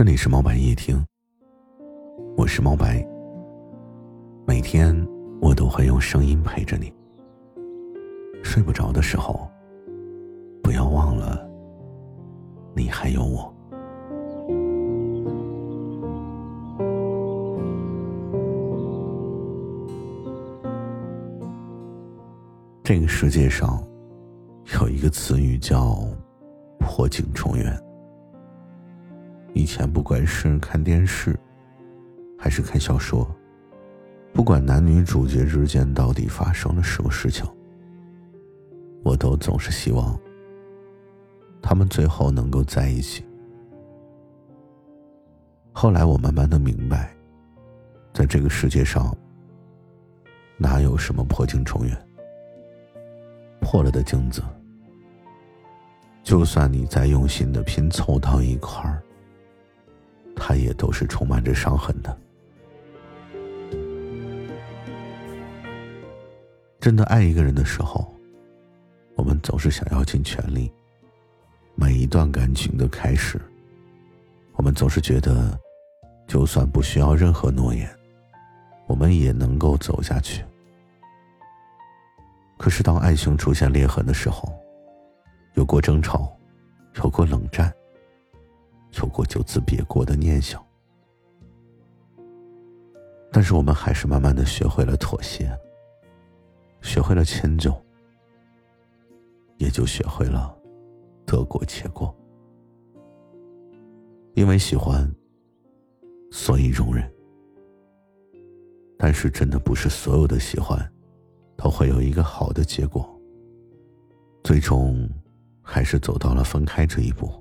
[0.00, 1.04] 这里是猫白夜听，
[2.34, 3.06] 我是猫白。
[4.46, 4.96] 每天
[5.42, 6.90] 我都会用声音陪着你。
[8.42, 9.46] 睡不着的时候，
[10.62, 11.46] 不要忘了，
[12.74, 13.54] 你还有我。
[22.82, 23.86] 这个世界上
[24.80, 25.98] 有一个词语叫
[26.80, 27.78] “破镜重圆”。
[29.60, 31.38] 以前不管是看电视，
[32.38, 33.30] 还是看小说，
[34.32, 37.46] 不管男女主角之间到底发生了什么事情，
[39.04, 40.18] 我都总是希望
[41.60, 43.22] 他们最后能够在一起。
[45.72, 47.14] 后来我慢慢的明白，
[48.14, 49.14] 在这个世界上，
[50.56, 51.94] 哪有什么破镜重圆？
[53.60, 54.42] 破了的镜子，
[56.22, 59.02] 就算你再用心的拼凑到一块儿。
[60.42, 62.16] 他也都是充满着伤痕的。
[66.80, 68.10] 真的爱一个人的时候，
[69.14, 70.72] 我们总是想要尽全力。
[71.74, 73.38] 每一段感情的开始，
[74.54, 75.60] 我们总是觉得，
[76.26, 77.88] 就算不需要任何诺言，
[78.86, 80.42] 我们也能够走下去。
[82.58, 84.50] 可是当爱情出现裂痕的时候，
[85.54, 86.34] 有过争吵，
[86.96, 87.70] 有过冷战。
[88.92, 90.62] 有过就此别过的念想，
[93.32, 95.50] 但是我们还是慢慢的学会了妥协，
[96.82, 97.72] 学会了迁就，
[99.58, 100.54] 也就学会了
[101.24, 102.14] 得过且过。
[104.34, 105.10] 因为喜欢，
[106.30, 107.10] 所以容忍。
[108.98, 110.92] 但是真的不是所有的喜欢，
[111.56, 113.08] 都会有一个好的结果。
[114.44, 115.08] 最终，
[115.62, 117.39] 还是走到了分开这一步。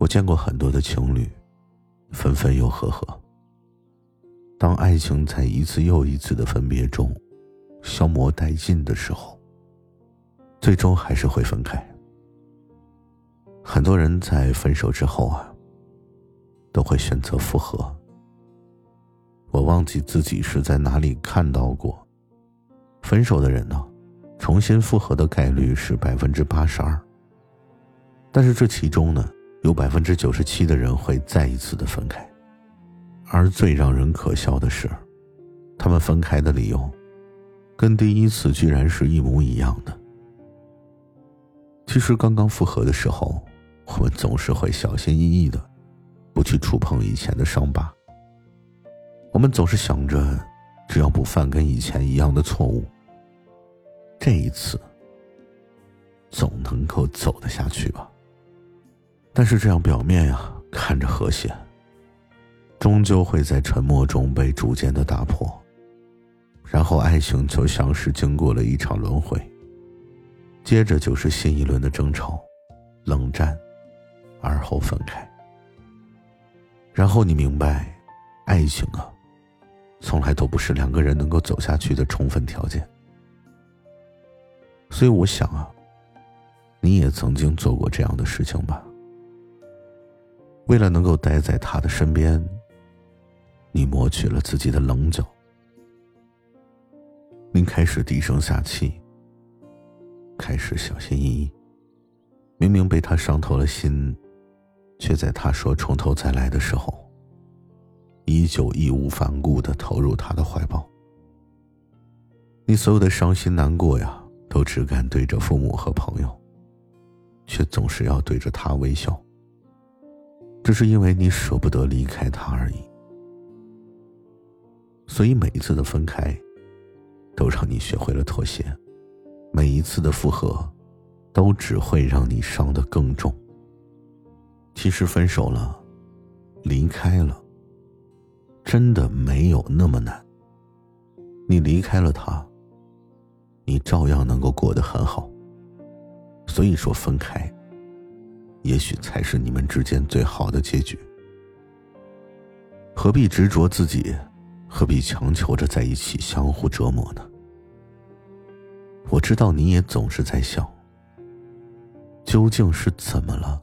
[0.00, 1.30] 我见过很多的情侣，
[2.10, 3.06] 分分又合合。
[4.58, 7.14] 当爱情在一次又一次的分别中
[7.82, 9.38] 消磨殆尽的时候，
[10.58, 11.86] 最终还是会分开。
[13.62, 15.54] 很多人在分手之后啊，
[16.72, 17.94] 都会选择复合。
[19.50, 22.06] 我忘记自己是在哪里看到过，
[23.02, 23.86] 分手的人呢，
[24.38, 26.98] 重新复合的概率是百分之八十二。
[28.32, 29.22] 但是这其中呢？
[29.62, 32.26] 有百分之九十七的人会再一次的分开，
[33.28, 34.88] 而最让人可笑的是，
[35.78, 36.90] 他们分开的理由，
[37.76, 39.96] 跟第一次居然是一模一样的。
[41.86, 43.42] 其实刚刚复合的时候，
[43.86, 45.60] 我们总是会小心翼翼的，
[46.32, 47.92] 不去触碰以前的伤疤。
[49.32, 50.38] 我们总是想着，
[50.88, 52.84] 只要不犯跟以前一样的错误，
[54.18, 54.80] 这一次
[56.30, 58.10] 总能够走得下去吧。
[59.40, 61.50] 但是这样表面呀看着和谐，
[62.78, 65.50] 终究会在沉默中被逐渐的打破，
[66.62, 69.40] 然后爱情就像是经过了一场轮回，
[70.62, 72.38] 接着就是新一轮的争吵、
[73.04, 73.58] 冷战，
[74.42, 75.26] 而后分开。
[76.92, 77.98] 然后你明白，
[78.44, 79.08] 爱情啊，
[80.02, 82.86] 从来都不是两个人能够走下去的充分条件。
[84.90, 85.66] 所以我想啊，
[86.78, 88.84] 你也曾经做过这样的事情吧。
[90.70, 92.40] 为了能够待在他的身边，
[93.72, 95.26] 你磨去了自己的棱角，
[97.50, 98.92] 您开始低声下气，
[100.38, 101.50] 开始小心翼翼。
[102.56, 104.16] 明明被他伤透了心，
[105.00, 107.04] 却在他说从头再来的时候，
[108.26, 110.88] 依旧义无反顾的投入他的怀抱。
[112.64, 116.40] 你所有的伤心难过呀，都只敢对着父母和朋友，
[117.44, 119.20] 却总是要对着他微笑。
[120.70, 122.76] 只是因为你舍不得离开他而已，
[125.04, 126.32] 所以每一次的分开，
[127.34, 128.62] 都让你学会了妥协；
[129.52, 130.64] 每一次的复合，
[131.32, 133.34] 都只会让你伤得更重。
[134.76, 135.76] 其实分手了，
[136.62, 137.36] 离开了，
[138.62, 140.24] 真的没有那么难。
[141.48, 142.46] 你离开了他，
[143.64, 145.28] 你照样能够过得很好。
[146.46, 147.52] 所以说分开。
[148.62, 150.98] 也许才是你们之间最好的结局。
[152.94, 154.14] 何必执着自己？
[154.68, 157.26] 何必强求着在一起相互折磨呢？
[159.08, 160.64] 我知道你也总是在想，
[162.24, 163.60] 究竟是怎么了？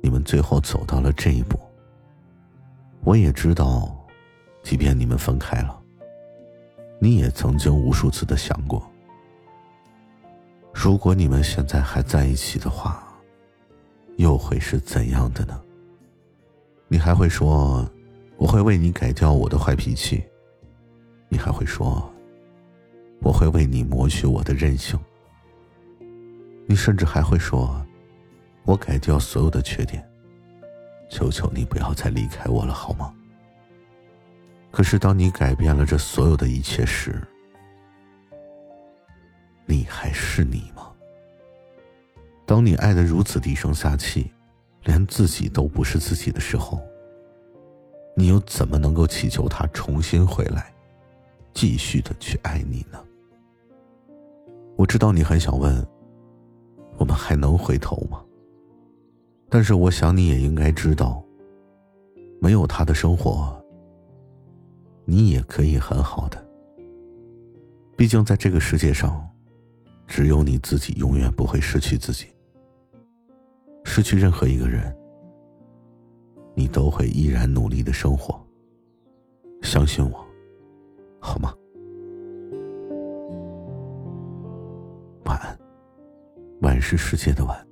[0.00, 1.58] 你们最后走到了这一步。
[3.02, 3.92] 我也知道，
[4.62, 5.76] 即便你们分开了，
[7.00, 8.88] 你也曾经无数次的想过，
[10.72, 13.09] 如果你们现在还在一起的话。
[14.20, 15.58] 又会是怎样的呢？
[16.88, 17.90] 你还会说，
[18.36, 20.22] 我会为你改掉我的坏脾气；
[21.30, 22.12] 你还会说，
[23.22, 24.98] 我会为你磨去我的任性；
[26.66, 27.80] 你甚至还会说，
[28.66, 30.06] 我改掉所有的缺点。
[31.08, 33.14] 求求你不要再离开我了，好吗？
[34.70, 37.26] 可是，当你改变了这所有的一切时，
[39.64, 40.89] 你还是你吗？
[42.50, 44.28] 当你爱的如此低声下气，
[44.82, 46.80] 连自己都不是自己的时候，
[48.16, 50.74] 你又怎么能够祈求他重新回来，
[51.54, 52.98] 继续的去爱你呢？
[54.74, 55.86] 我知道你很想问，
[56.96, 58.20] 我们还能回头吗？
[59.48, 61.22] 但是我想你也应该知道，
[62.40, 63.64] 没有他的生活，
[65.04, 66.44] 你也可以很好的。
[67.96, 69.24] 毕竟在这个世界上，
[70.08, 72.26] 只有你自己永远不会失去自己。
[73.84, 74.96] 失去任何一个人，
[76.54, 78.40] 你都会依然努力的生活。
[79.62, 80.26] 相信我，
[81.18, 81.54] 好吗？
[85.24, 85.58] 晚安。
[86.62, 87.66] 晚是世界的晚。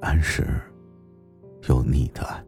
[0.00, 0.44] 安是，
[1.68, 2.44] 有你的爱。